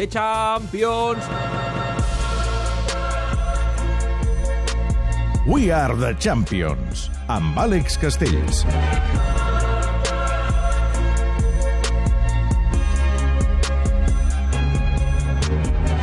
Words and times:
The 0.00 0.06
Champions! 0.06 1.24
We 5.46 5.70
are 5.70 5.94
the 5.94 6.14
Champions, 6.18 7.10
amb 7.28 7.60
Àlex 7.60 8.00
Castells. 8.00 8.64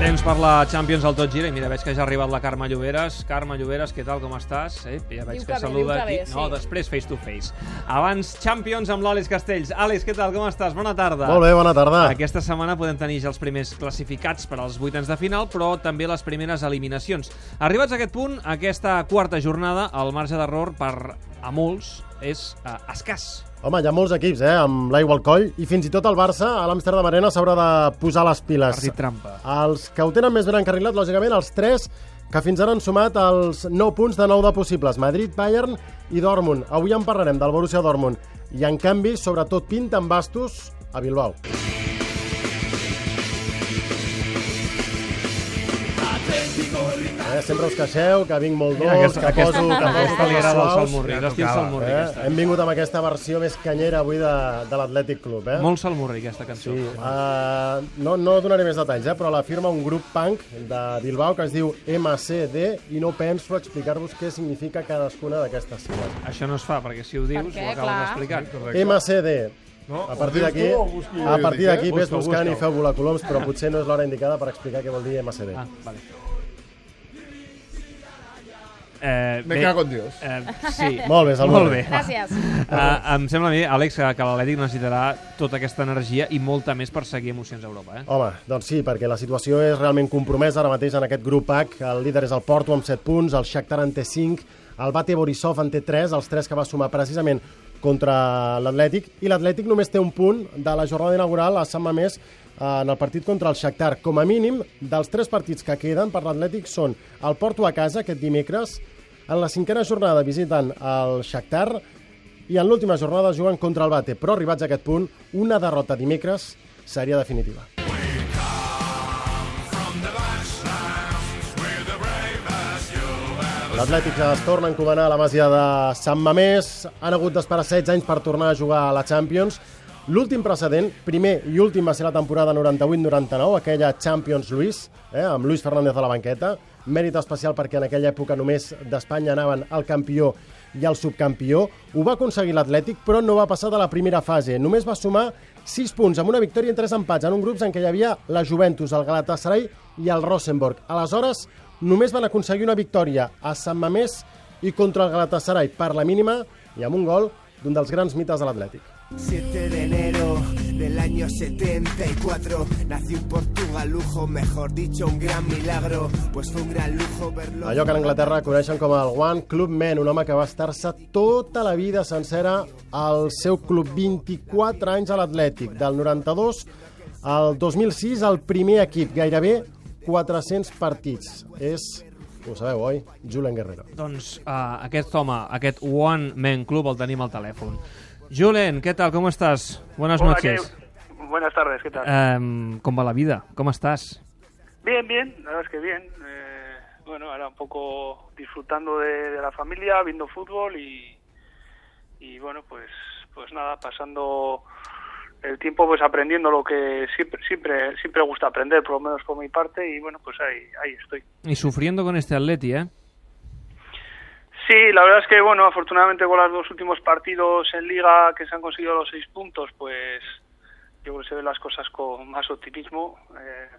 Temps 0.08 0.22
per 0.24 0.38
la 0.40 0.62
Champions 0.72 1.04
al 1.04 1.18
Tot 1.18 1.34
Gira 1.36 1.50
i 1.50 1.52
mira, 1.52 1.68
veig 1.68 1.82
que 1.84 1.92
ja 1.92 2.00
ha 2.00 2.06
arribat 2.06 2.32
la 2.32 2.40
Carme 2.40 2.70
Lloberes. 2.72 3.18
Carme 3.28 3.58
Lloberes, 3.60 3.92
què 3.92 4.06
tal, 4.08 4.22
com 4.24 4.32
estàs? 4.38 4.78
Eh, 4.88 5.02
ja 5.12 5.26
veig 5.28 5.42
Diu 5.42 5.44
que, 5.44 5.50
que 5.50 5.58
bé, 5.58 5.60
saluda 5.60 5.98
aquí. 5.98 6.14
bé, 6.14 6.28
sí. 6.30 6.36
No, 6.38 6.46
després 6.54 6.88
face 6.88 7.10
to 7.10 7.18
face. 7.26 7.52
Abans 7.92 8.30
Champions 8.40 8.88
amb 8.94 9.04
l'Àlex 9.04 9.28
Castells. 9.28 9.74
Àlex, 9.76 10.06
què 10.08 10.16
tal, 10.16 10.32
com 10.32 10.48
estàs? 10.48 10.72
Bona 10.78 10.94
tarda. 10.96 11.28
Molt 11.28 11.44
bé, 11.44 11.52
bona 11.58 11.74
tarda. 11.76 12.06
Aquesta 12.14 12.40
setmana 12.46 12.78
podem 12.80 12.96
tenir 12.96 13.20
ja 13.26 13.34
els 13.34 13.42
primers 13.42 13.74
classificats 13.76 14.48
per 14.48 14.62
als 14.64 14.80
vuitens 14.80 15.12
de 15.12 15.20
final, 15.20 15.50
però 15.52 15.74
també 15.84 16.08
les 16.08 16.24
primeres 16.24 16.64
eliminacions. 16.64 17.34
Arribats 17.60 17.92
a 17.92 18.00
aquest 18.00 18.16
punt, 18.16 18.40
aquesta 18.48 19.02
quarta 19.12 19.44
jornada, 19.44 19.90
el 19.92 20.16
marge 20.16 20.40
d'error 20.40 20.72
per 20.80 20.94
a 21.44 21.52
molts 21.52 21.98
és 22.24 22.54
eh, 22.64 22.80
escàs. 22.96 23.28
Home, 23.66 23.80
hi 23.82 23.88
ha 23.90 23.94
molts 23.96 24.14
equips, 24.14 24.42
eh, 24.46 24.54
amb 24.54 24.92
l'aigua 24.94 25.16
al 25.18 25.24
coll, 25.26 25.48
i 25.58 25.66
fins 25.66 25.88
i 25.88 25.90
tot 25.94 26.06
el 26.06 26.18
Barça, 26.18 26.52
a 26.62 26.68
l'Amsterdam 26.70 27.08
Arena, 27.10 27.32
s'haurà 27.34 27.56
de 27.58 27.70
posar 27.98 28.26
les 28.28 28.42
piles. 28.46 28.78
Partit 28.78 28.96
trampa. 29.00 29.40
Els 29.64 29.88
que 29.96 30.06
ho 30.06 30.14
tenen 30.14 30.34
més 30.36 30.46
ben 30.46 30.60
encarrilat, 30.60 30.94
lògicament, 30.94 31.34
els 31.34 31.50
tres 31.56 31.90
que 32.32 32.44
fins 32.44 32.62
ara 32.62 32.76
han 32.76 32.84
sumat 32.84 33.18
els 33.18 33.66
9 33.72 33.96
punts 33.98 34.20
de 34.20 34.28
9 34.28 34.46
de 34.46 34.54
possibles. 34.54 35.02
Madrid, 35.02 35.34
Bayern 35.36 35.78
i 36.12 36.22
Dortmund. 36.22 36.68
Avui 36.70 36.94
en 36.94 37.08
parlarem 37.08 37.40
del 37.40 37.56
Borussia 37.56 37.82
Dortmund. 37.82 38.20
I, 38.52 38.64
en 38.68 38.78
canvi, 38.78 39.18
sobretot 39.18 39.66
pinten 39.72 40.12
bastos 40.12 40.68
a 40.94 41.02
Bilbao. 41.02 41.34
Eh, 47.38 47.42
sempre 47.46 47.68
us 47.70 47.76
queixeu 47.78 48.24
que 48.26 48.38
vinc 48.42 48.56
molt 48.58 48.80
dolç, 48.80 48.90
aquesta- 48.96 49.22
que 49.22 49.28
aquesta- 49.28 49.60
poso, 49.60 49.68
que 49.70 49.76
poso 49.76 49.98
aquesta 49.98 50.26
li 50.28 50.36
agrada 50.36 50.64
el 50.64 50.70
salmorri, 50.78 51.20
l'estil 51.22 51.46
salmorri. 51.46 51.92
Eh? 51.92 52.26
Hem 52.26 52.36
vingut 52.36 52.60
amb 52.64 52.72
aquesta 52.72 53.02
versió 53.02 53.40
més 53.40 53.58
canyera 53.64 54.00
avui 54.00 54.18
de, 54.18 54.32
de 54.70 54.80
l'Atlètic 54.80 55.22
Club. 55.22 55.48
Eh? 55.48 55.58
Molt 55.62 55.78
salmorri, 55.78 56.20
aquesta 56.24 56.46
cançó. 56.46 56.74
Sí, 56.74 56.88
uh, 56.98 57.86
no, 57.98 58.16
no 58.18 58.40
donaré 58.42 58.64
més 58.66 58.76
detalls, 58.80 59.06
eh? 59.06 59.14
però 59.20 59.30
la 59.30 59.44
firma 59.44 59.70
un 59.70 59.84
grup 59.84 60.02
punk 60.14 60.42
de 60.72 60.82
Bilbao 61.04 61.36
que 61.36 61.46
es 61.46 61.54
diu 61.54 61.76
MCD 61.86 62.80
i 62.90 63.00
no 63.04 63.12
penso 63.12 63.56
explicar-vos 63.60 64.16
què 64.18 64.32
significa 64.32 64.82
cadascuna 64.82 65.44
d'aquestes 65.44 65.86
sigles. 65.86 66.18
Això 66.26 66.48
no 66.50 66.56
es 66.58 66.66
fa, 66.66 66.82
perquè 66.82 67.06
si 67.06 67.20
ho 67.20 67.28
dius, 67.28 67.54
què? 67.54 67.68
ho 67.68 67.72
acabes 67.76 68.02
d'explicar. 68.02 68.44
MCD. 68.74 69.52
No? 69.88 70.04
A 70.10 70.16
partir 70.16 70.42
d'aquí, 70.42 70.66
a 70.68 71.38
partir 71.38 71.68
d'aquí 71.68 71.90
eh? 71.90 71.94
ves 71.96 72.10
buscant 72.10 72.48
i 72.48 72.56
busca-ho. 72.56 72.60
feu 72.60 72.80
volar 72.82 72.96
coloms, 72.98 73.22
però 73.24 73.46
potser 73.46 73.72
no 73.72 73.80
és 73.80 73.88
l'hora 73.88 74.04
indicada 74.04 74.38
per 74.42 74.50
explicar 74.50 74.82
què 74.84 74.92
vol 74.92 75.06
dir 75.06 75.22
MCD. 75.22 75.54
Ah, 75.56 75.68
vale. 75.86 76.02
Eh, 79.02 79.44
Me 79.46 79.62
cago 79.62 79.82
en 79.82 79.90
Dios. 79.90 80.14
Eh, 80.22 80.44
sí. 80.72 81.00
Molt 81.08 81.30
bé, 81.30 81.36
Salvador. 81.36 81.68
Molt 81.68 81.74
bé. 81.74 81.84
Gràcies. 81.90 82.32
Uh, 82.32 83.16
em 83.16 83.28
sembla 83.32 83.50
a 83.50 83.54
mi, 83.54 83.62
Àlex, 83.64 84.00
que, 84.00 84.28
l'Atlètic 84.30 84.60
necessitarà 84.60 85.02
tota 85.38 85.60
aquesta 85.60 85.86
energia 85.86 86.28
i 86.34 86.40
molta 86.44 86.76
més 86.76 86.92
per 86.94 87.06
seguir 87.06 87.36
emocions 87.36 87.64
a 87.64 87.70
Europa. 87.70 88.00
Eh? 88.00 88.06
Home, 88.08 88.32
doncs 88.50 88.72
sí, 88.72 88.82
perquè 88.86 89.10
la 89.10 89.20
situació 89.20 89.62
és 89.64 89.78
realment 89.80 90.10
compromesa 90.12 90.62
ara 90.64 90.74
mateix 90.74 90.98
en 90.98 91.06
aquest 91.08 91.24
grup 91.26 91.52
H. 91.54 91.82
El 91.86 92.04
líder 92.08 92.26
és 92.28 92.34
el 92.36 92.44
Porto 92.48 92.76
amb 92.76 92.86
7 92.88 93.04
punts, 93.06 93.38
el 93.38 93.48
Shakhtar 93.48 93.84
en 93.86 93.94
té 93.96 94.06
5, 94.08 94.50
el 94.86 94.92
Bate 94.94 95.16
Borisov 95.18 95.62
en 95.64 95.72
té 95.74 95.82
3, 95.86 96.14
els 96.18 96.28
3 96.30 96.50
que 96.50 96.58
va 96.58 96.66
sumar 96.66 96.92
precisament 96.94 97.42
contra 97.82 98.58
l'Atlètic, 98.64 99.12
i 99.22 99.30
l'Atlètic 99.30 99.68
només 99.70 99.90
té 99.94 100.02
un 100.02 100.12
punt 100.12 100.44
de 100.56 100.76
la 100.76 100.88
jornada 100.90 101.18
inaugural 101.18 101.60
a 101.62 101.66
Sant 101.70 101.84
Mamés 101.86 102.18
eh, 102.18 102.47
en 102.60 102.90
el 102.90 102.98
partit 102.98 103.26
contra 103.26 103.50
el 103.50 103.56
Shakhtar. 103.56 103.98
Com 104.02 104.20
a 104.20 104.26
mínim, 104.26 104.62
dels 104.82 105.10
tres 105.14 105.30
partits 105.30 105.64
que 105.64 105.78
queden 105.78 106.12
per 106.14 106.24
l'Atlètic 106.26 106.68
són 106.70 106.96
el 107.24 107.38
Porto 107.40 107.68
a 107.68 107.74
casa 107.76 108.02
aquest 108.02 108.22
dimecres, 108.22 108.80
en 109.28 109.42
la 109.42 109.50
cinquena 109.52 109.84
jornada 109.84 110.24
visiten 110.24 110.72
el 110.72 111.22
Shakhtar 111.28 111.82
i 112.48 112.58
en 112.58 112.68
l'última 112.68 112.96
jornada 112.98 113.34
juguen 113.36 113.58
contra 113.60 113.84
el 113.84 113.92
Bate. 113.92 114.16
Però 114.16 114.38
arribats 114.38 114.64
a 114.64 114.70
aquest 114.70 114.86
punt, 114.86 115.10
una 115.34 115.60
derrota 115.60 115.98
dimecres 116.00 116.54
seria 116.86 117.20
definitiva. 117.20 117.68
L'Atlètic 123.78 124.16
es 124.18 124.40
torna 124.42 124.66
a 124.66 124.72
encomanar 124.72 125.04
a 125.06 125.12
la 125.12 125.18
masia 125.22 125.46
de 125.54 125.66
Sant 126.00 126.18
Mamés. 126.18 126.88
Han 126.98 127.14
hagut 127.14 127.36
d'esperar 127.36 127.62
16 127.62 127.92
anys 127.94 128.08
per 128.08 128.16
tornar 128.26 128.48
a 128.50 128.56
jugar 128.58 128.80
a 128.88 128.96
la 128.96 129.04
Champions. 129.06 129.60
L'últim 130.08 130.40
precedent, 130.40 130.86
primer 131.04 131.42
i 131.52 131.58
últim, 131.60 131.84
va 131.84 131.92
ser 131.92 132.06
la 132.06 132.14
temporada 132.16 132.54
98-99, 132.56 133.58
aquella 133.58 133.90
Champions 134.00 134.54
Luis, 134.56 134.86
eh, 135.12 135.20
amb 135.20 135.44
Luis 135.44 135.60
Fernández 135.60 135.98
a 135.98 136.04
la 136.06 136.08
banqueta. 136.08 136.54
Mèrit 136.88 137.18
especial 137.20 137.52
perquè 137.58 137.76
en 137.76 137.84
aquella 137.90 138.14
època 138.14 138.38
només 138.40 138.70
d'Espanya 138.88 139.34
anaven 139.34 139.66
el 139.68 139.84
campió 139.84 140.30
i 140.80 140.88
el 140.88 140.96
subcampió. 140.96 141.66
Ho 141.94 142.08
va 142.08 142.16
aconseguir 142.16 142.56
l'Atlètic, 142.56 143.04
però 143.04 143.20
no 143.20 143.36
va 143.36 143.50
passar 143.52 143.68
de 143.70 143.84
la 143.84 143.90
primera 143.92 144.24
fase. 144.24 144.56
Només 144.56 144.88
va 144.88 144.96
sumar 144.96 145.28
6 145.66 145.92
punts, 145.92 146.24
amb 146.24 146.32
una 146.32 146.40
victòria 146.40 146.72
i 146.72 146.80
3 146.80 146.96
empats, 147.02 147.28
en 147.28 147.36
un 147.36 147.44
grup 147.44 147.60
en 147.62 147.76
què 147.76 147.84
hi 147.84 147.92
havia 147.92 148.16
la 148.30 148.46
Juventus, 148.48 148.96
el 148.96 149.04
Galatasaray 149.04 149.68
i 150.00 150.08
el 150.08 150.24
Rosenborg. 150.24 150.86
Aleshores, 150.88 151.50
només 151.82 152.16
van 152.16 152.24
aconseguir 152.24 152.64
una 152.64 152.80
victòria 152.80 153.28
a 153.42 153.52
Sant 153.60 153.76
Mamés 153.76 154.22
i 154.64 154.72
contra 154.72 155.04
el 155.04 155.18
Galatasaray 155.20 155.68
per 155.68 155.92
la 155.96 156.08
mínima 156.08 156.46
i 156.80 156.88
amb 156.88 156.96
un 156.96 157.04
gol 157.04 157.34
d'un 157.60 157.76
dels 157.76 157.92
grans 157.92 158.16
mites 158.16 158.40
de 158.40 158.48
l'Atlètic. 158.48 158.97
7 159.16 159.70
de 159.70 159.84
enero 159.84 160.42
del 160.74 161.00
año 161.00 161.28
74 161.30 162.68
nació 162.88 163.18
en 163.18 163.24
Portugal, 163.24 163.90
lujo, 163.90 164.28
mejor 164.28 164.74
dicho, 164.74 165.08
un 165.08 165.18
gran 165.18 165.48
milagro, 165.48 166.10
pues 166.34 166.52
fue 166.52 166.62
un 166.62 166.70
gran 166.70 166.98
lujo 166.98 167.32
verlo. 167.32 167.68
Allò 167.68 167.86
que 167.86 167.92
en 167.92 167.98
Anglaterra 167.98 168.42
coneixen 168.44 168.78
com 168.78 168.92
el 168.98 169.14
One 169.16 169.46
Club 169.48 169.72
Man, 169.72 170.00
un 170.00 170.10
home 170.12 170.26
que 170.28 170.36
va 170.36 170.44
estar-se 170.44 170.92
tota 171.16 171.64
la 171.64 171.74
vida 171.76 172.04
sencera 172.04 172.66
al 172.92 173.32
seu 173.32 173.58
club, 173.58 173.88
24 173.96 174.92
anys 174.92 175.14
a 175.16 175.20
l'Atlètic, 175.22 175.78
del 175.80 175.96
92 175.98 176.66
al 177.24 177.56
2006, 177.58 178.26
el 178.28 178.42
primer 178.44 178.82
equip, 178.84 179.16
gairebé 179.16 179.62
400 180.06 180.76
partits. 180.78 181.46
És, 181.64 181.88
ho 182.44 182.58
sabeu, 182.60 182.84
oi? 182.92 183.00
Julen 183.24 183.56
Guerrero. 183.56 183.88
Doncs 183.96 184.36
uh, 184.44 184.84
aquest 184.84 185.16
home, 185.16 185.40
aquest 185.58 185.80
One 185.82 186.36
Man 186.36 186.68
Club, 186.68 186.92
el 186.92 187.00
tenim 187.00 187.24
al 187.24 187.32
telèfon. 187.32 187.80
Julen, 188.32 188.82
què 188.84 188.94
tal? 188.98 189.12
Com 189.16 189.28
estàs? 189.30 189.78
Buenas 189.98 190.22
Hola, 190.22 190.32
noches. 190.36 190.68
¿qué? 190.68 191.24
Buenas 191.28 191.54
tardes, 191.54 191.82
¿qué 191.84 191.92
tal? 191.92 192.08
Um, 192.08 192.80
com 192.80 192.98
va 192.98 193.06
la 193.08 193.14
vida? 193.14 193.42
Com 193.56 193.70
estàs? 193.72 194.20
Bien, 194.84 195.08
bien, 195.08 195.34
la 195.44 195.52
verdad 195.52 195.66
es 195.66 195.70
que 195.70 195.80
bien. 195.80 196.04
Eh, 196.04 196.78
bueno, 197.06 197.32
ahora 197.32 197.48
un 197.50 197.56
poco 197.56 198.32
disfrutando 198.38 199.00
de, 199.00 199.32
de 199.32 199.42
la 199.42 199.52
familia, 199.52 200.02
viendo 200.04 200.28
fútbol 200.28 200.76
y, 200.78 201.18
y 202.20 202.40
bueno, 202.40 202.64
pues, 202.68 202.90
pues 203.34 203.52
nada, 203.54 203.80
pasando 203.80 204.64
el 205.44 205.60
tiempo 205.60 205.86
pues 205.88 206.02
aprendiendo 206.02 206.50
lo 206.50 206.64
que 206.64 207.06
siempre, 207.16 207.42
siempre, 207.48 207.96
siempre 207.98 208.24
gusta 208.24 208.48
aprender, 208.48 208.82
por 208.84 208.94
lo 208.94 209.00
menos 209.00 209.24
por 209.24 209.38
mi 209.38 209.50
parte, 209.50 209.88
y 209.96 210.00
bueno, 210.00 210.20
pues 210.24 210.38
ahí, 210.42 210.64
ahí 210.84 210.94
estoy. 211.02 211.24
Y 211.44 211.56
sufriendo 211.56 212.04
con 212.04 212.16
este 212.18 212.36
Atleti, 212.36 212.74
¿eh? 212.74 212.88
Sí, 214.68 214.92
la 214.92 215.04
verdad 215.04 215.20
es 215.20 215.28
que, 215.28 215.40
bueno, 215.40 215.66
afortunadamente 215.66 216.26
con 216.26 216.38
los 216.38 216.52
dos 216.52 216.70
últimos 216.72 217.00
partidos 217.00 217.74
en 217.74 217.88
Liga 217.88 218.34
que 218.36 218.46
se 218.46 218.54
han 218.54 218.62
conseguido 218.62 218.96
los 218.96 219.10
seis 219.10 219.26
puntos, 219.30 219.70
pues 219.78 220.22
yo 221.06 221.14
creo 221.14 221.20
que 221.20 221.30
se 221.30 221.36
ven 221.36 221.46
las 221.46 221.58
cosas 221.60 221.90
con 221.90 222.30
más 222.30 222.52
optimismo 222.52 223.18
eh, 223.40 223.70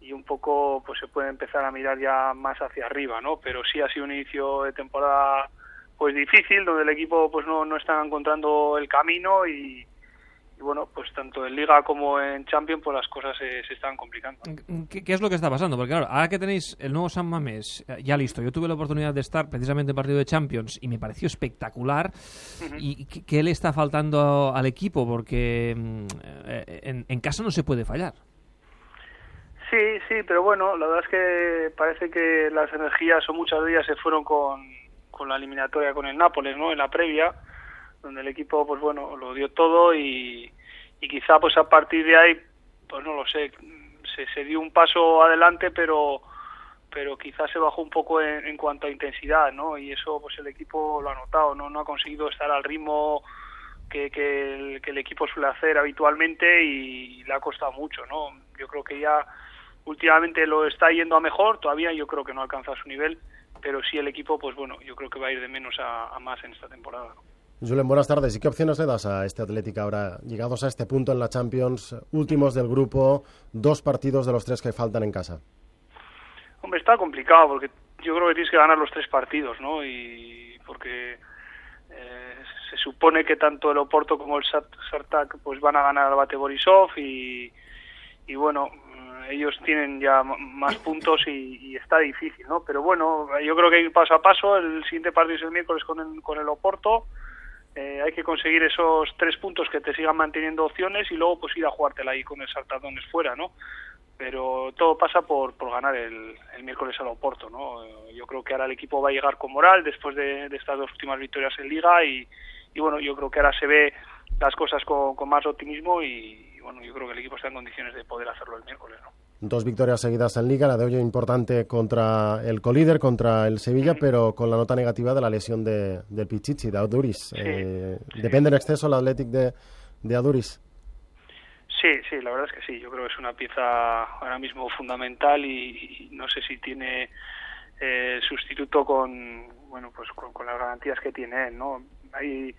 y 0.00 0.12
un 0.12 0.22
poco 0.22 0.80
pues 0.86 1.00
se 1.00 1.08
puede 1.08 1.28
empezar 1.28 1.64
a 1.64 1.72
mirar 1.72 1.98
ya 1.98 2.34
más 2.34 2.56
hacia 2.58 2.86
arriba, 2.86 3.20
¿no? 3.20 3.40
Pero 3.40 3.62
sí 3.64 3.80
ha 3.80 3.88
sido 3.88 4.04
un 4.04 4.12
inicio 4.12 4.62
de 4.62 4.72
temporada 4.72 5.50
pues 5.98 6.14
difícil, 6.14 6.64
donde 6.64 6.84
el 6.84 6.90
equipo 6.90 7.28
pues 7.28 7.44
no, 7.44 7.64
no 7.64 7.76
está 7.76 8.00
encontrando 8.00 8.78
el 8.78 8.86
camino 8.88 9.44
y, 9.44 9.84
y 10.62 10.64
bueno, 10.64 10.88
pues 10.94 11.12
tanto 11.12 11.44
en 11.44 11.56
Liga 11.56 11.82
como 11.82 12.20
en 12.20 12.44
Champions 12.44 12.82
pues 12.84 12.94
las 12.94 13.08
cosas 13.08 13.36
se, 13.36 13.64
se 13.64 13.74
están 13.74 13.96
complicando. 13.96 14.40
¿Qué, 14.88 15.02
qué 15.02 15.12
es 15.12 15.20
lo 15.20 15.28
que 15.28 15.34
está 15.34 15.50
pasando? 15.50 15.76
Porque 15.76 15.90
claro, 15.90 16.06
ahora 16.08 16.28
que 16.28 16.38
tenéis 16.38 16.76
el 16.78 16.92
nuevo 16.92 17.08
San 17.08 17.26
Mamés 17.26 17.84
eh, 17.88 18.02
ya 18.02 18.16
listo, 18.16 18.42
yo 18.42 18.52
tuve 18.52 18.68
la 18.68 18.74
oportunidad 18.74 19.12
de 19.12 19.20
estar 19.20 19.50
precisamente 19.50 19.90
en 19.90 19.96
partido 19.96 20.18
de 20.18 20.24
Champions 20.24 20.78
y 20.80 20.88
me 20.88 20.98
pareció 20.98 21.26
espectacular. 21.26 22.12
¿Y 22.78 23.06
qué, 23.06 23.24
qué 23.24 23.42
le 23.42 23.50
está 23.50 23.72
faltando 23.72 24.52
al 24.54 24.66
equipo? 24.66 25.06
Porque 25.06 25.74
mm, 25.76 26.06
en, 26.46 27.06
en 27.08 27.20
casa 27.20 27.42
no 27.42 27.50
se 27.50 27.64
puede 27.64 27.84
fallar. 27.84 28.14
Sí, 29.70 29.98
sí, 30.06 30.22
pero 30.26 30.42
bueno, 30.42 30.76
la 30.76 30.86
verdad 30.86 31.04
es 31.04 31.10
que 31.10 31.74
parece 31.76 32.10
que 32.10 32.50
las 32.52 32.72
energías 32.72 33.26
o 33.28 33.32
muchas 33.32 33.64
de 33.64 33.72
ellas 33.72 33.86
se 33.86 33.96
fueron 33.96 34.22
con, 34.22 34.62
con 35.10 35.28
la 35.28 35.36
eliminatoria 35.36 35.94
con 35.94 36.06
el 36.06 36.18
Nápoles, 36.18 36.56
¿no? 36.56 36.72
En 36.72 36.78
la 36.78 36.88
previa, 36.88 37.32
donde 38.02 38.20
el 38.20 38.28
equipo, 38.28 38.66
pues 38.66 38.80
bueno, 38.82 39.16
lo 39.16 39.32
dio 39.32 39.48
todo 39.50 39.94
y, 39.94 40.52
y 41.02 41.08
quizá 41.08 41.38
pues 41.38 41.54
a 41.58 41.68
partir 41.68 42.06
de 42.06 42.16
ahí, 42.16 42.40
pues 42.88 43.04
no 43.04 43.14
lo 43.14 43.26
sé, 43.26 43.52
se, 44.16 44.26
se 44.32 44.44
dio 44.44 44.60
un 44.60 44.72
paso 44.72 45.22
adelante, 45.22 45.70
pero 45.70 46.22
pero 46.90 47.16
quizás 47.16 47.50
se 47.50 47.58
bajó 47.58 47.80
un 47.80 47.88
poco 47.88 48.20
en, 48.20 48.46
en 48.46 48.56
cuanto 48.58 48.86
a 48.86 48.90
intensidad, 48.90 49.50
¿no? 49.50 49.78
Y 49.78 49.92
eso 49.92 50.20
pues 50.20 50.38
el 50.38 50.46
equipo 50.46 51.00
lo 51.00 51.10
ha 51.10 51.14
notado, 51.14 51.54
no, 51.54 51.70
no 51.70 51.80
ha 51.80 51.84
conseguido 51.84 52.28
estar 52.28 52.50
al 52.50 52.64
ritmo 52.64 53.22
que, 53.90 54.10
que, 54.10 54.80
el, 54.82 54.98
equipo 54.98 55.26
suele 55.26 55.48
hacer 55.48 55.76
habitualmente 55.76 56.64
y 56.64 57.24
le 57.24 57.34
ha 57.34 57.40
costado 57.40 57.72
mucho, 57.72 58.04
¿no? 58.06 58.30
yo 58.58 58.68
creo 58.68 58.84
que 58.84 58.98
ya 59.00 59.26
últimamente 59.84 60.46
lo 60.46 60.66
está 60.66 60.90
yendo 60.90 61.16
a 61.16 61.20
mejor, 61.20 61.58
todavía 61.58 61.92
yo 61.92 62.06
creo 62.06 62.24
que 62.24 62.32
no 62.32 62.42
alcanza 62.42 62.74
su 62.80 62.88
nivel, 62.88 63.18
pero 63.60 63.82
sí 63.82 63.98
el 63.98 64.08
equipo, 64.08 64.38
pues 64.38 64.54
bueno, 64.54 64.80
yo 64.82 64.94
creo 64.96 65.10
que 65.10 65.18
va 65.18 65.28
a 65.28 65.32
ir 65.32 65.40
de 65.40 65.48
menos 65.48 65.76
a, 65.78 66.16
más 66.20 66.42
en 66.44 66.52
esta 66.52 66.68
temporada. 66.68 67.14
Julen, 67.64 67.86
buenas 67.86 68.08
tardes. 68.08 68.34
¿Y 68.34 68.40
qué 68.40 68.48
opciones 68.48 68.80
le 68.80 68.86
das 68.86 69.06
a 69.06 69.24
este 69.24 69.40
Atlético 69.40 69.82
ahora, 69.82 70.18
llegados 70.26 70.64
a 70.64 70.66
este 70.66 70.84
punto 70.84 71.12
en 71.12 71.20
la 71.20 71.28
Champions, 71.28 71.94
últimos 72.10 72.54
del 72.54 72.66
grupo, 72.66 73.22
dos 73.52 73.82
partidos 73.82 74.26
de 74.26 74.32
los 74.32 74.44
tres 74.44 74.60
que 74.60 74.72
faltan 74.72 75.04
en 75.04 75.12
casa? 75.12 75.40
Hombre, 76.62 76.80
está 76.80 76.96
complicado 76.96 77.46
porque 77.46 77.70
yo 78.02 78.16
creo 78.16 78.28
que 78.28 78.34
tienes 78.34 78.50
que 78.50 78.56
ganar 78.56 78.76
los 78.76 78.90
tres 78.90 79.06
partidos, 79.06 79.60
¿no? 79.60 79.84
Y 79.84 80.58
porque 80.66 81.18
eh, 81.90 82.34
se 82.68 82.76
supone 82.78 83.24
que 83.24 83.36
tanto 83.36 83.70
el 83.70 83.78
Oporto 83.78 84.18
como 84.18 84.38
el 84.38 84.44
Sartak 84.90 85.38
pues 85.44 85.60
van 85.60 85.76
a 85.76 85.82
ganar 85.82 86.08
al 86.08 86.16
Bate 86.16 86.34
Borisov 86.34 86.90
y, 86.96 87.52
y 88.26 88.34
bueno, 88.34 88.70
ellos 89.30 89.56
tienen 89.64 90.00
ya 90.00 90.24
más 90.24 90.74
puntos 90.78 91.20
y, 91.28 91.76
está 91.76 91.98
difícil, 91.98 92.44
¿no? 92.48 92.64
Pero 92.64 92.82
bueno, 92.82 93.28
yo 93.38 93.54
creo 93.54 93.70
que 93.70 93.76
hay 93.76 93.88
paso 93.90 94.14
a 94.14 94.22
paso. 94.22 94.56
El 94.56 94.82
siguiente 94.82 95.12
partido 95.12 95.36
es 95.36 95.42
el 95.42 95.52
miércoles 95.52 95.84
con 95.84 96.00
el, 96.00 96.20
con 96.22 96.40
el 96.40 96.48
Oporto. 96.48 97.06
Eh, 97.74 98.02
hay 98.04 98.12
que 98.12 98.22
conseguir 98.22 98.62
esos 98.62 99.08
tres 99.16 99.36
puntos 99.38 99.68
que 99.70 99.80
te 99.80 99.94
sigan 99.94 100.16
manteniendo 100.16 100.66
opciones 100.66 101.10
y 101.10 101.14
luego 101.14 101.40
pues 101.40 101.56
ir 101.56 101.64
a 101.64 101.70
jugártela 101.70 102.10
ahí 102.10 102.22
con 102.22 102.40
el 102.42 102.48
Sartadones 102.48 103.04
fuera, 103.06 103.34
¿no? 103.34 103.52
Pero 104.18 104.72
todo 104.76 104.98
pasa 104.98 105.22
por, 105.22 105.54
por 105.54 105.70
ganar 105.70 105.96
el, 105.96 106.36
el 106.54 106.64
miércoles 106.64 106.94
al 107.00 107.08
Oporto, 107.08 107.48
¿no? 107.48 107.82
Yo 108.12 108.26
creo 108.26 108.44
que 108.44 108.52
ahora 108.52 108.66
el 108.66 108.72
equipo 108.72 109.00
va 109.00 109.08
a 109.08 109.12
llegar 109.12 109.38
con 109.38 109.52
moral 109.52 109.82
después 109.82 110.14
de, 110.14 110.46
estas 110.46 110.78
dos 110.78 110.92
últimas 110.92 111.18
victorias 111.18 111.54
en 111.58 111.68
Liga 111.68 112.04
y, 112.04 112.28
y 112.74 112.80
bueno, 112.80 113.00
yo 113.00 113.16
creo 113.16 113.30
que 113.30 113.40
ahora 113.40 113.58
se 113.58 113.66
ve 113.66 113.94
las 114.38 114.54
cosas 114.54 114.84
con, 114.84 115.16
con 115.16 115.28
más 115.30 115.46
optimismo 115.46 116.02
y, 116.02 116.60
bueno, 116.60 116.82
yo 116.82 116.92
creo 116.92 117.06
que 117.06 117.14
el 117.14 117.18
equipo 117.20 117.36
está 117.36 117.48
en 117.48 117.54
condiciones 117.54 117.94
de 117.94 118.04
poder 118.04 118.28
hacerlo 118.28 118.58
el 118.58 118.64
miércoles, 118.64 119.00
¿no? 119.02 119.21
Dos 119.44 119.64
victorias 119.64 120.00
seguidas 120.00 120.36
en 120.36 120.46
Liga, 120.46 120.68
la 120.68 120.76
de 120.76 120.84
hoy 120.84 120.94
importante 120.94 121.66
contra 121.66 122.48
el 122.48 122.60
colíder, 122.60 123.00
contra 123.00 123.48
el 123.48 123.58
Sevilla, 123.58 123.94
pero 123.98 124.36
con 124.36 124.48
la 124.48 124.56
nota 124.56 124.76
negativa 124.76 125.14
de 125.14 125.20
la 125.20 125.28
lesión 125.28 125.64
de, 125.64 126.02
del 126.08 126.28
Pichichi, 126.28 126.70
de 126.70 126.78
Aduris. 126.78 127.34
Eh, 127.36 127.98
¿Depende 128.22 128.50
en 128.50 128.54
exceso 128.54 128.86
el 128.86 128.94
Athletic 128.94 129.26
de, 129.26 129.52
de 130.04 130.14
Aduris? 130.14 130.60
Sí, 131.66 131.88
sí, 132.08 132.20
la 132.20 132.30
verdad 132.30 132.46
es 132.46 132.52
que 132.52 132.72
sí. 132.72 132.78
Yo 132.78 132.88
creo 132.88 133.04
que 133.04 133.12
es 133.12 133.18
una 133.18 133.32
pieza 133.32 134.04
ahora 134.04 134.38
mismo 134.38 134.68
fundamental 134.70 135.44
y, 135.44 136.08
no 136.12 136.28
sé 136.28 136.40
si 136.42 136.58
tiene 136.58 137.10
eh, 137.80 138.20
sustituto 138.28 138.84
con, 138.84 139.48
bueno, 139.70 139.90
pues 139.92 140.08
con, 140.10 140.46
las 140.46 140.56
garantías 140.56 141.00
que 141.00 141.10
tiene 141.10 141.48
él, 141.48 141.58
¿no? 141.58 141.82
Hay 142.12 142.54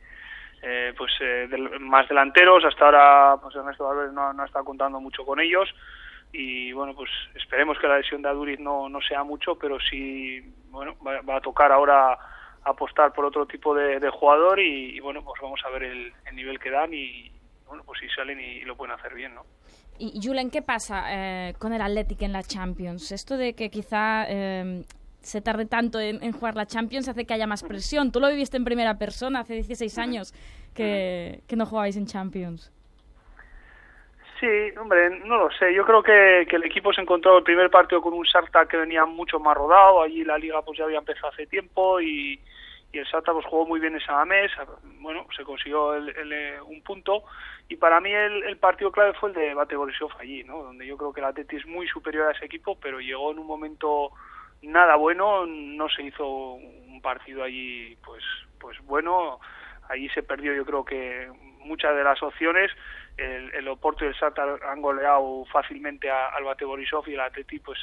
eh, 0.61 0.93
pues 0.97 1.13
eh, 1.21 1.47
más 1.79 2.09
delanteros. 2.09 2.65
Hasta 2.65 2.83
ahora, 2.83 3.37
pues 3.41 3.55
Ernesto 3.55 3.85
Valverde 3.85 4.11
no, 4.11 4.33
no 4.33 4.43
está 4.43 4.63
contando 4.63 4.99
mucho 4.99 5.23
con 5.23 5.39
ellos. 5.39 5.73
Y 6.33 6.73
bueno, 6.73 6.95
pues 6.95 7.09
esperemos 7.35 7.77
que 7.79 7.87
la 7.87 7.97
lesión 7.97 8.21
de 8.21 8.29
Aduriz 8.29 8.59
no, 8.59 8.89
no 8.89 8.99
sea 9.01 9.23
mucho, 9.23 9.55
pero 9.55 9.77
sí, 9.79 10.41
bueno, 10.69 10.95
va, 11.05 11.37
a 11.37 11.41
tocar 11.41 11.71
ahora 11.71 12.17
apostar 12.63 13.13
por 13.13 13.25
otro 13.25 13.45
tipo 13.45 13.75
de, 13.75 14.09
jugador 14.09 14.59
y, 14.59 14.99
bueno, 14.99 15.23
pues 15.23 15.39
vamos 15.41 15.61
a 15.65 15.69
ver 15.69 15.83
el, 15.83 16.13
nivel 16.33 16.59
que 16.59 16.71
dan 16.71 16.93
y 16.93 17.31
bueno, 17.67 17.83
pues 17.85 17.99
si 17.99 18.09
salen 18.09 18.39
y, 18.39 18.61
lo 18.61 18.75
pueden 18.75 18.95
hacer 18.95 19.13
bien, 19.13 19.35
¿no? 19.35 19.43
Y 19.99 20.19
Julen, 20.21 20.49
¿qué 20.49 20.63
pasa 20.63 21.05
eh, 21.09 21.53
con 21.59 21.71
el 21.71 21.81
Athletic 21.81 22.23
en 22.23 22.33
la 22.33 22.41
Champions? 22.41 23.11
Esto 23.11 23.37
de 23.37 23.53
que 23.53 23.69
quizá 23.69 24.25
se 25.23 25.41
tarde 25.41 25.65
tanto 25.65 25.99
en, 25.99 26.31
jugar 26.33 26.55
la 26.55 26.65
Champions 26.65 27.07
hace 27.07 27.25
que 27.25 27.33
haya 27.33 27.47
más 27.47 27.63
presión. 27.63 28.11
Tú 28.11 28.19
lo 28.19 28.29
viviste 28.29 28.57
en 28.57 28.65
primera 28.65 28.97
persona 28.97 29.39
hace 29.39 29.53
16 29.55 29.97
años 29.97 30.33
que, 30.73 31.41
no 31.55 31.65
jugabais 31.65 31.95
en 31.95 32.05
Champions. 32.05 32.71
Sí, 34.43 34.77
hombre, 34.77 35.21
no 35.21 35.37
lo 35.37 35.49
sé. 35.51 35.73
Yo 35.73 35.85
creo 35.85 36.03
que, 36.03 36.41
el 36.41 36.65
equipo 36.65 36.91
se 36.91 36.99
encontró 36.99 37.37
el 37.37 37.45
primer 37.45 37.69
partido 37.69 38.01
con 38.01 38.11
un 38.11 38.25
Sarta 38.25 38.65
que 38.65 38.75
venía 38.75 39.05
mucho 39.05 39.39
más 39.39 39.55
rodado. 39.55 40.01
Allí 40.01 40.25
la 40.25 40.37
liga 40.37 40.61
pues 40.63 40.77
ya 40.77 40.83
había 40.83 40.97
empezado 40.97 41.29
hace 41.29 41.47
tiempo 41.47 42.01
y, 42.01 42.41
el 42.91 43.07
Sarta 43.07 43.31
pues 43.31 43.45
jugó 43.45 43.65
muy 43.65 43.79
bien 43.79 43.95
esa 43.95 44.25
mes. 44.25 44.51
Bueno, 44.99 45.25
se 45.33 45.45
consiguió 45.45 45.93
un 46.67 46.81
punto. 46.83 47.23
Y 47.69 47.77
para 47.77 48.01
mí 48.01 48.11
el, 48.11 48.57
partido 48.57 48.91
clave 48.91 49.13
fue 49.13 49.29
el 49.29 49.35
de 49.35 49.53
Bate 49.53 49.77
Borisov 49.77 50.11
allí, 50.19 50.43
¿no? 50.43 50.61
Donde 50.61 50.85
yo 50.85 50.97
creo 50.97 51.13
que 51.13 51.21
el 51.21 51.27
Atleti 51.27 51.55
es 51.55 51.65
muy 51.65 51.87
superior 51.87 52.27
a 52.27 52.31
ese 52.31 52.43
equipo, 52.43 52.77
pero 52.77 52.99
llegó 52.99 53.31
en 53.31 53.39
un 53.39 53.47
momento 53.47 54.11
nada 54.61 54.97
bueno, 54.97 55.45
no 55.45 55.87
se 55.87 56.03
hizo 56.03 56.27
un 56.27 57.01
partido 57.01 57.43
allí 57.43 57.97
pues 58.03 58.23
pues 58.59 58.77
bueno, 58.83 59.39
allí 59.89 60.09
se 60.09 60.23
perdió 60.23 60.53
yo 60.53 60.65
creo 60.65 60.85
que 60.85 61.29
muchas 61.63 61.95
de 61.95 62.03
las 62.03 62.21
opciones, 62.21 62.71
el, 63.17 63.53
el 63.53 63.67
Oporto 63.67 64.05
y 64.05 64.07
el 64.07 64.15
Sata 64.15 64.43
han 64.67 64.81
goleado 64.81 65.45
fácilmente 65.51 66.09
al 66.09 66.43
Bate 66.43 66.65
Borisov 66.65 67.07
y 67.07 67.13
el 67.13 67.19
Atleti 67.19 67.59
pues 67.59 67.79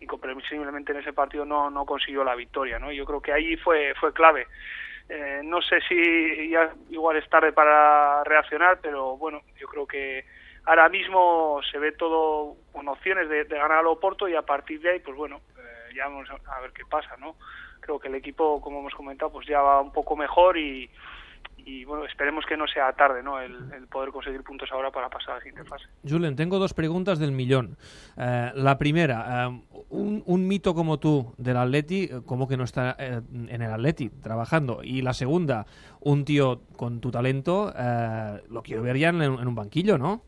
incomprensiblemente 0.00 0.92
en 0.92 0.98
ese 0.98 1.12
partido 1.12 1.44
no, 1.44 1.70
no 1.70 1.86
consiguió 1.86 2.24
la 2.24 2.34
victoria, 2.34 2.78
¿no? 2.78 2.90
Yo 2.90 3.04
creo 3.04 3.20
que 3.20 3.32
ahí 3.32 3.56
fue 3.56 3.94
fue 4.00 4.12
clave. 4.12 4.46
Eh, 5.08 5.42
no 5.44 5.60
sé 5.62 5.80
si 5.88 6.50
ya 6.50 6.72
igual 6.90 7.16
es 7.16 7.28
tarde 7.28 7.52
para 7.52 8.24
reaccionar, 8.24 8.78
pero 8.80 9.16
bueno, 9.16 9.42
yo 9.58 9.68
creo 9.68 9.86
que 9.86 10.24
ahora 10.64 10.88
mismo 10.88 11.60
se 11.70 11.78
ve 11.78 11.92
todo 11.92 12.56
con 12.72 12.88
opciones 12.88 13.28
de, 13.28 13.44
de 13.44 13.58
ganar 13.58 13.78
al 13.78 13.86
Oporto 13.86 14.28
y 14.28 14.34
a 14.34 14.42
partir 14.42 14.80
de 14.80 14.90
ahí, 14.90 14.98
pues 15.00 15.16
bueno, 15.16 15.40
ya 15.94 16.08
vamos 16.08 16.28
a 16.30 16.60
ver 16.60 16.72
qué 16.72 16.84
pasa, 16.84 17.16
¿no? 17.18 17.36
Creo 17.80 17.98
que 17.98 18.08
el 18.08 18.14
equipo, 18.14 18.60
como 18.60 18.80
hemos 18.80 18.94
comentado, 18.94 19.32
pues 19.32 19.46
ya 19.46 19.60
va 19.60 19.80
un 19.80 19.92
poco 19.92 20.16
mejor 20.16 20.56
y, 20.56 20.90
y 21.64 21.84
bueno, 21.84 22.04
esperemos 22.04 22.44
que 22.46 22.56
no 22.56 22.66
sea 22.66 22.92
tarde, 22.92 23.22
¿no? 23.22 23.40
El, 23.40 23.86
poder 23.90 24.10
conseguir 24.10 24.42
puntos 24.42 24.70
ahora 24.72 24.90
para 24.90 25.08
pasar 25.08 25.32
a 25.32 25.34
la 25.34 25.40
siguiente 25.42 25.68
fase. 25.68 25.84
Julen, 26.08 26.34
tengo 26.36 26.58
dos 26.58 26.72
preguntas 26.72 27.18
del 27.18 27.32
millón. 27.32 27.76
Eh, 28.16 28.52
la 28.54 28.78
primera, 28.78 29.48
eh, 29.48 29.60
un, 29.90 30.48
mito 30.48 30.74
como 30.74 30.98
tú 30.98 31.34
del 31.36 31.56
Atleti, 31.56 32.04
eh, 32.04 32.20
¿cómo 32.26 32.48
que 32.48 32.56
no 32.56 32.64
está 32.64 32.96
en 32.98 33.62
el 33.62 33.72
Atleti 33.72 34.08
trabajando? 34.08 34.80
Y 34.82 35.02
la 35.02 35.12
segunda, 35.12 35.66
un 36.00 36.24
tío 36.24 36.62
con 36.76 37.00
tu 37.00 37.10
talento, 37.10 37.72
lo 38.48 38.62
quiero 38.62 38.82
ver 38.82 38.96
ya 38.96 39.10
en, 39.10 39.22
en 39.22 39.48
un 39.48 39.54
banquillo, 39.54 39.98
¿no? 39.98 40.22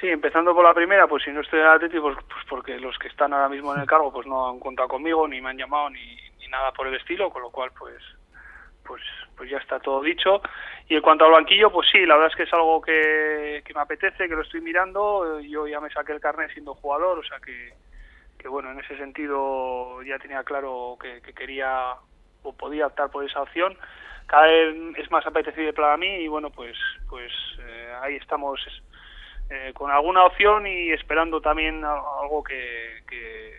Sí, 0.00 0.06
empezando 0.06 0.54
por 0.54 0.64
la 0.64 0.74
primera, 0.74 1.08
pues 1.08 1.24
si 1.24 1.30
no 1.32 1.40
estoy 1.40 1.58
en 1.58 1.66
el 1.66 1.72
Atleti, 1.72 1.98
pues, 1.98 2.16
pues, 2.16 2.44
porque 2.48 2.78
los 2.78 2.96
que 2.98 3.08
están 3.08 3.32
ahora 3.32 3.48
mismo 3.48 3.74
en 3.74 3.80
el 3.80 3.86
cargo 3.86 4.12
pues 4.12 4.26
no 4.28 4.48
han 4.48 4.60
contado 4.60 4.88
conmigo, 4.88 5.26
ni 5.26 5.40
me 5.40 5.50
han 5.50 5.58
llamado, 5.58 5.90
ni, 5.90 6.00
nada 6.48 6.72
por 6.72 6.86
el 6.86 6.94
estilo, 6.94 7.30
con 7.30 7.42
lo 7.42 7.50
cual 7.50 7.70
pues 7.78 7.94
pues 8.88 9.02
pues 9.36 9.48
ya 9.50 9.58
está 9.58 9.78
todo 9.78 10.02
dicho. 10.02 10.42
Y 10.88 10.96
en 10.96 11.02
cuanto 11.02 11.24
al 11.24 11.30
banquillo, 11.30 11.70
pues 11.70 11.88
sí, 11.92 12.04
la 12.04 12.14
verdad 12.14 12.30
es 12.32 12.36
que 12.36 12.42
es 12.42 12.52
algo 12.52 12.80
que, 12.80 13.62
que 13.64 13.74
me 13.74 13.80
apetece, 13.80 14.28
que 14.28 14.34
lo 14.34 14.42
estoy 14.42 14.60
mirando. 14.62 15.38
Yo 15.40 15.68
ya 15.68 15.80
me 15.80 15.90
saqué 15.90 16.12
el 16.12 16.20
carnet 16.20 16.50
siendo 16.52 16.74
jugador, 16.74 17.18
o 17.18 17.22
sea 17.22 17.38
que, 17.38 17.72
que 18.38 18.48
bueno, 18.48 18.72
en 18.72 18.80
ese 18.80 18.96
sentido 18.96 20.02
ya 20.02 20.18
tenía 20.18 20.42
claro 20.42 20.96
que, 21.00 21.20
quería 21.34 21.94
o 22.42 22.52
podía 22.52 22.86
optar 22.86 23.10
por 23.10 23.24
esa 23.24 23.42
opción. 23.42 23.76
Cada 24.26 24.46
vez 24.46 24.76
es 24.96 25.10
más 25.10 25.26
apetecible 25.26 25.72
para 25.72 25.96
mí 25.96 26.08
y 26.08 26.28
bueno, 26.28 26.50
pues 26.50 26.76
pues 27.08 27.32
eh, 27.60 27.92
ahí 28.02 28.16
estamos 28.16 28.60
eh, 29.50 29.72
con 29.74 29.90
alguna 29.90 30.24
opción 30.24 30.66
y 30.66 30.90
esperando 30.90 31.40
también 31.40 31.84
algo 31.84 32.42
que, 32.42 33.02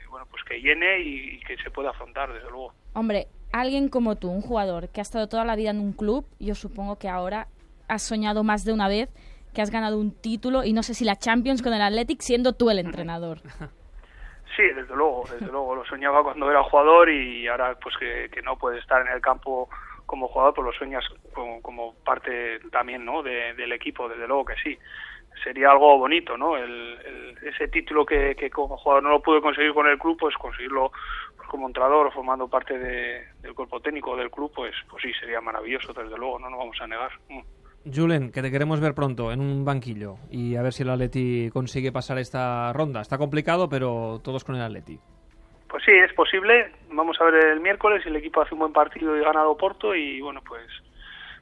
bueno 0.10 0.26
pues 0.30 0.44
que 0.44 0.62
llene 0.62 1.00
y, 1.00 1.40
que 1.40 1.58
se 1.58 1.72
pueda 1.72 1.90
afrontar 1.90 2.32
desde 2.32 2.50
luego 2.50 2.74
hombre 2.94 3.26
alguien 3.52 3.90
como 3.90 4.16
tú 4.16 4.30
un 4.30 4.42
jugador 4.42 4.90
que 4.90 5.02
ha 5.02 5.04
estado 5.04 5.28
toda 5.28 5.46
la 5.46 5.56
vida 5.56 5.72
en 5.72 5.80
un 5.80 5.94
club 5.94 6.26
yo 6.40 6.56
supongo 6.56 6.98
que 6.98 7.10
ahora 7.10 7.48
has 7.88 8.04
soñado 8.04 8.44
más 8.44 8.66
de 8.66 8.74
una 8.74 8.88
vez 8.88 9.10
que 9.54 9.62
has 9.62 9.72
ganado 9.72 9.98
un 9.98 10.12
título 10.12 10.64
y 10.64 10.74
no 10.74 10.84
sé 10.84 10.94
si 10.94 11.06
la 11.06 11.16
Champions 11.16 11.62
con 11.62 11.74
el 11.74 11.82
Athletic 11.82 12.22
siendo 12.22 12.54
tú 12.54 12.70
el 12.70 12.80
entrenador. 12.80 13.40
Sí 14.58 14.64
desde 14.76 14.96
luego 14.96 15.24
desde 15.32 15.46
luego. 15.46 15.76
Lo 15.76 15.86
soñaba 15.86 16.24
cuando 16.24 16.50
era 16.50 16.64
jugador 16.64 17.10
y 17.10 17.48
ahora 17.48 17.78
pues 17.82 17.96
que, 17.98 18.42
no 18.42 18.58
puede 18.58 18.80
estar 18.80 19.00
en 19.06 19.14
el 19.14 19.22
campo 19.22 19.70
como 20.06 20.28
jugador 20.28 20.56
pues 20.56 20.66
lo 20.66 20.74
sueñas 20.74 21.06
como, 21.62 21.94
parte 22.04 22.60
también 22.72 23.06
no 23.06 23.22
del 23.22 23.72
equipo 23.72 24.10
desde 24.10 24.28
luego 24.28 24.46
que 24.46 24.56
sí. 24.64 24.78
Sería 25.44 25.70
algo 25.70 25.98
bonito, 26.00 26.36
¿no? 26.36 26.58
El, 26.58 27.38
ese 27.44 27.70
título 27.70 28.06
que, 28.06 28.50
como 28.52 28.76
jugador 28.76 29.04
no 29.04 29.10
lo 29.12 29.22
pude 29.22 29.40
conseguir 29.40 29.74
con 29.74 29.88
el 29.88 29.98
club, 29.98 30.18
pues 30.20 30.36
conseguirlo 30.36 30.92
como 31.50 31.68
entrenador 31.68 32.08
o 32.08 32.12
formando 32.12 32.48
parte 32.48 32.78
del 32.78 33.54
cuerpo 33.54 33.80
técnico 33.80 34.16
del 34.16 34.32
club, 34.32 34.52
pues, 34.56 34.74
pues 34.90 35.04
sí, 35.04 35.12
sería 35.20 35.42
maravilloso, 35.42 35.94
desde 35.94 36.18
luego, 36.18 36.40
no 36.40 36.50
nos 36.50 36.60
vamos 36.60 36.78
a 36.82 36.88
negar. 36.88 37.12
Mm. 37.30 37.92
Julen, 37.94 38.32
que 38.32 38.42
te 38.42 38.52
queremos 38.52 38.80
ver 38.80 38.94
pronto 38.94 39.32
en 39.32 39.40
un 39.40 39.64
banquillo 39.64 40.16
y 40.30 40.56
a 40.56 40.62
ver 40.62 40.74
si 40.74 40.84
el 40.84 40.90
Atleti 40.90 41.50
consigue 41.52 41.92
pasar 41.92 42.18
esta 42.20 42.72
ronda. 42.74 43.02
Está 43.02 43.18
complicado, 43.18 43.70
pero 43.70 44.20
todos 44.24 44.44
con 44.44 44.56
el 44.56 44.62
Atleti. 44.62 45.00
Pues 45.70 45.84
sí, 45.86 45.92
es 45.92 46.14
posible. 46.14 46.72
Vamos 46.92 47.18
a 47.22 47.26
ver 47.26 47.46
el 47.46 47.62
miércoles 47.62 48.04
si 48.04 48.10
el 48.10 48.18
equipo 48.18 48.42
hace 48.42 48.54
un 48.54 48.60
buen 48.60 48.74
partido 48.74 49.16
y 49.16 49.22
gana 49.22 49.44
Porto 49.58 49.96
y 49.96 50.20
bueno, 50.22 50.42
pues 50.46 50.68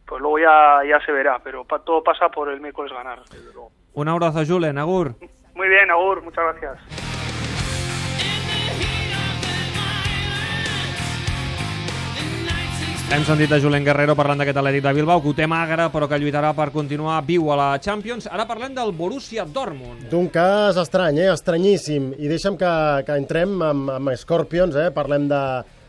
pues 0.05 0.21
luego 0.21 0.39
ya, 0.39 0.79
ya 0.87 1.05
se 1.05 1.11
verá, 1.11 1.39
pero 1.43 1.65
todo 1.85 2.01
pasa 2.01 2.29
por 2.29 2.49
el 2.49 2.61
miércoles 2.61 2.93
ganar, 2.93 3.19
desde 3.29 3.53
luego. 3.53 3.71
Un 3.93 4.07
abrazo, 4.07 4.45
Julen. 4.45 4.77
Agur. 4.77 5.15
Muy 5.53 5.67
bien, 5.67 5.91
Agur. 5.91 6.21
Muchas 6.21 6.45
gracias. 6.61 7.06
Hem 13.07 13.23
sentit 13.23 13.51
a 13.55 13.57
Julen 13.63 13.85
Guerrero 13.87 14.13
parlant 14.19 14.41
d'aquest 14.41 14.57
Atlètic 14.59 14.83
de 14.83 14.91
Bilbao, 14.97 15.21
que 15.23 15.29
ho 15.31 15.35
té 15.37 15.45
magre, 15.47 15.85
però 15.93 16.09
que 16.11 16.17
lluitarà 16.19 16.49
per 16.57 16.67
continuar 16.75 17.21
viu 17.25 17.47
a 17.53 17.55
la 17.55 17.67
Champions. 17.79 18.27
Ara 18.27 18.43
parlem 18.49 18.75
del 18.75 18.91
Borussia 18.93 19.45
Dortmund. 19.47 20.09
D'un 20.11 20.27
cas 20.33 20.75
estrany, 20.81 21.21
eh? 21.23 21.29
estranyíssim. 21.31 22.09
I 22.19 22.27
deixa'm 22.27 22.57
que, 22.59 22.71
que 23.07 23.15
entrem 23.15 23.55
amb, 23.63 23.93
amb 23.95 24.11
Scorpions, 24.19 24.75
eh? 24.75 24.89
parlem 24.95 25.29
de 25.31 25.41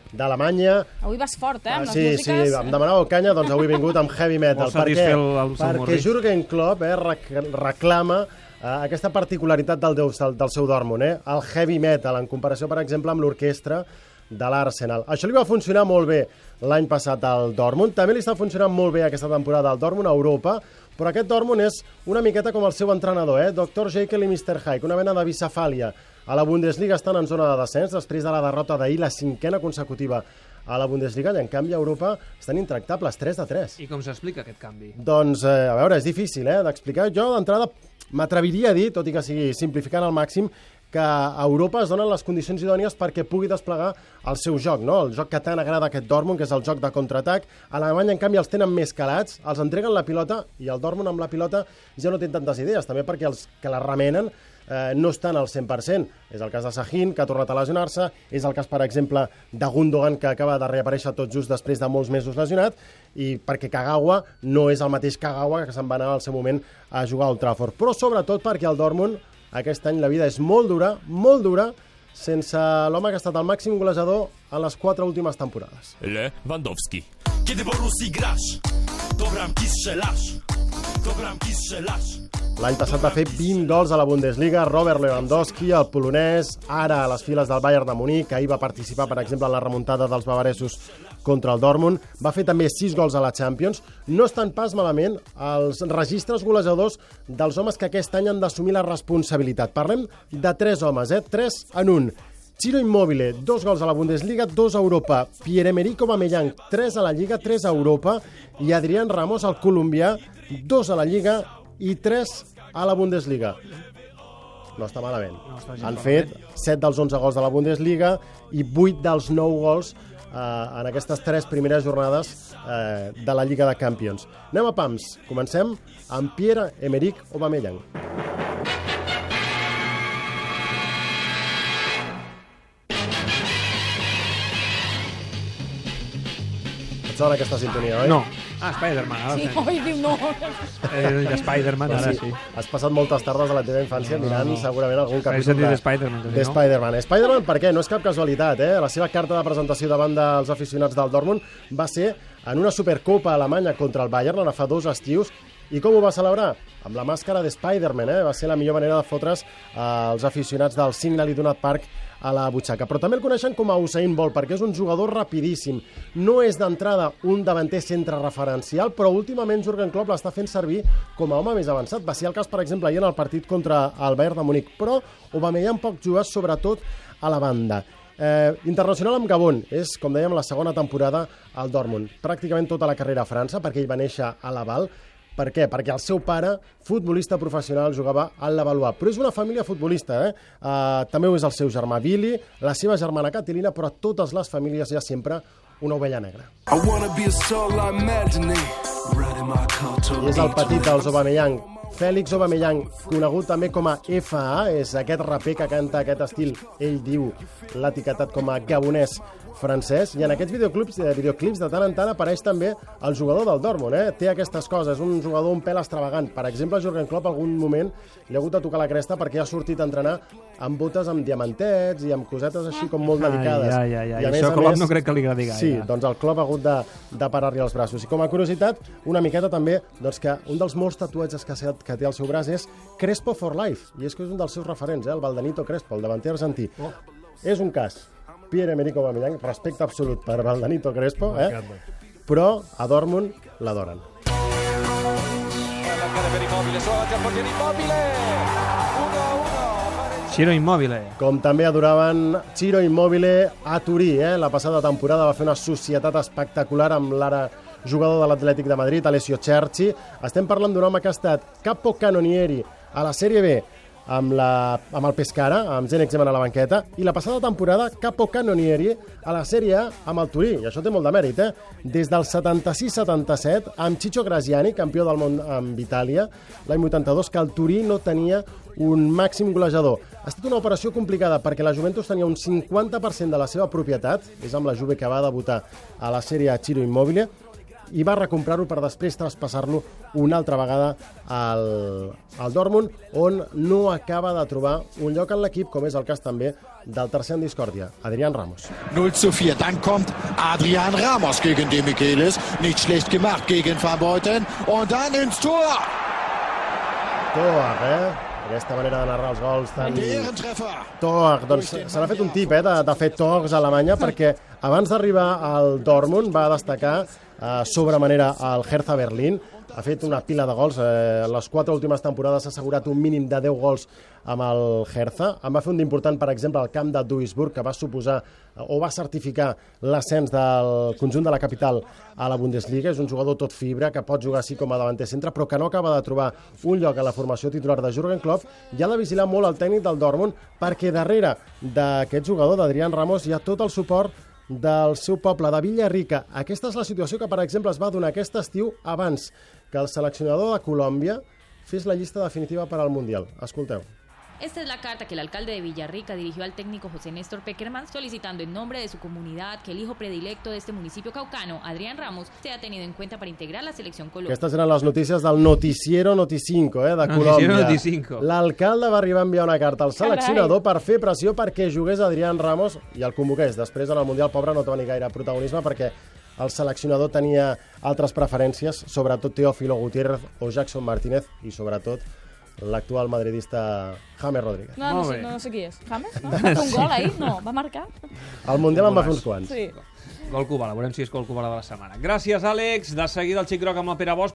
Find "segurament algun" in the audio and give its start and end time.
144.61-145.21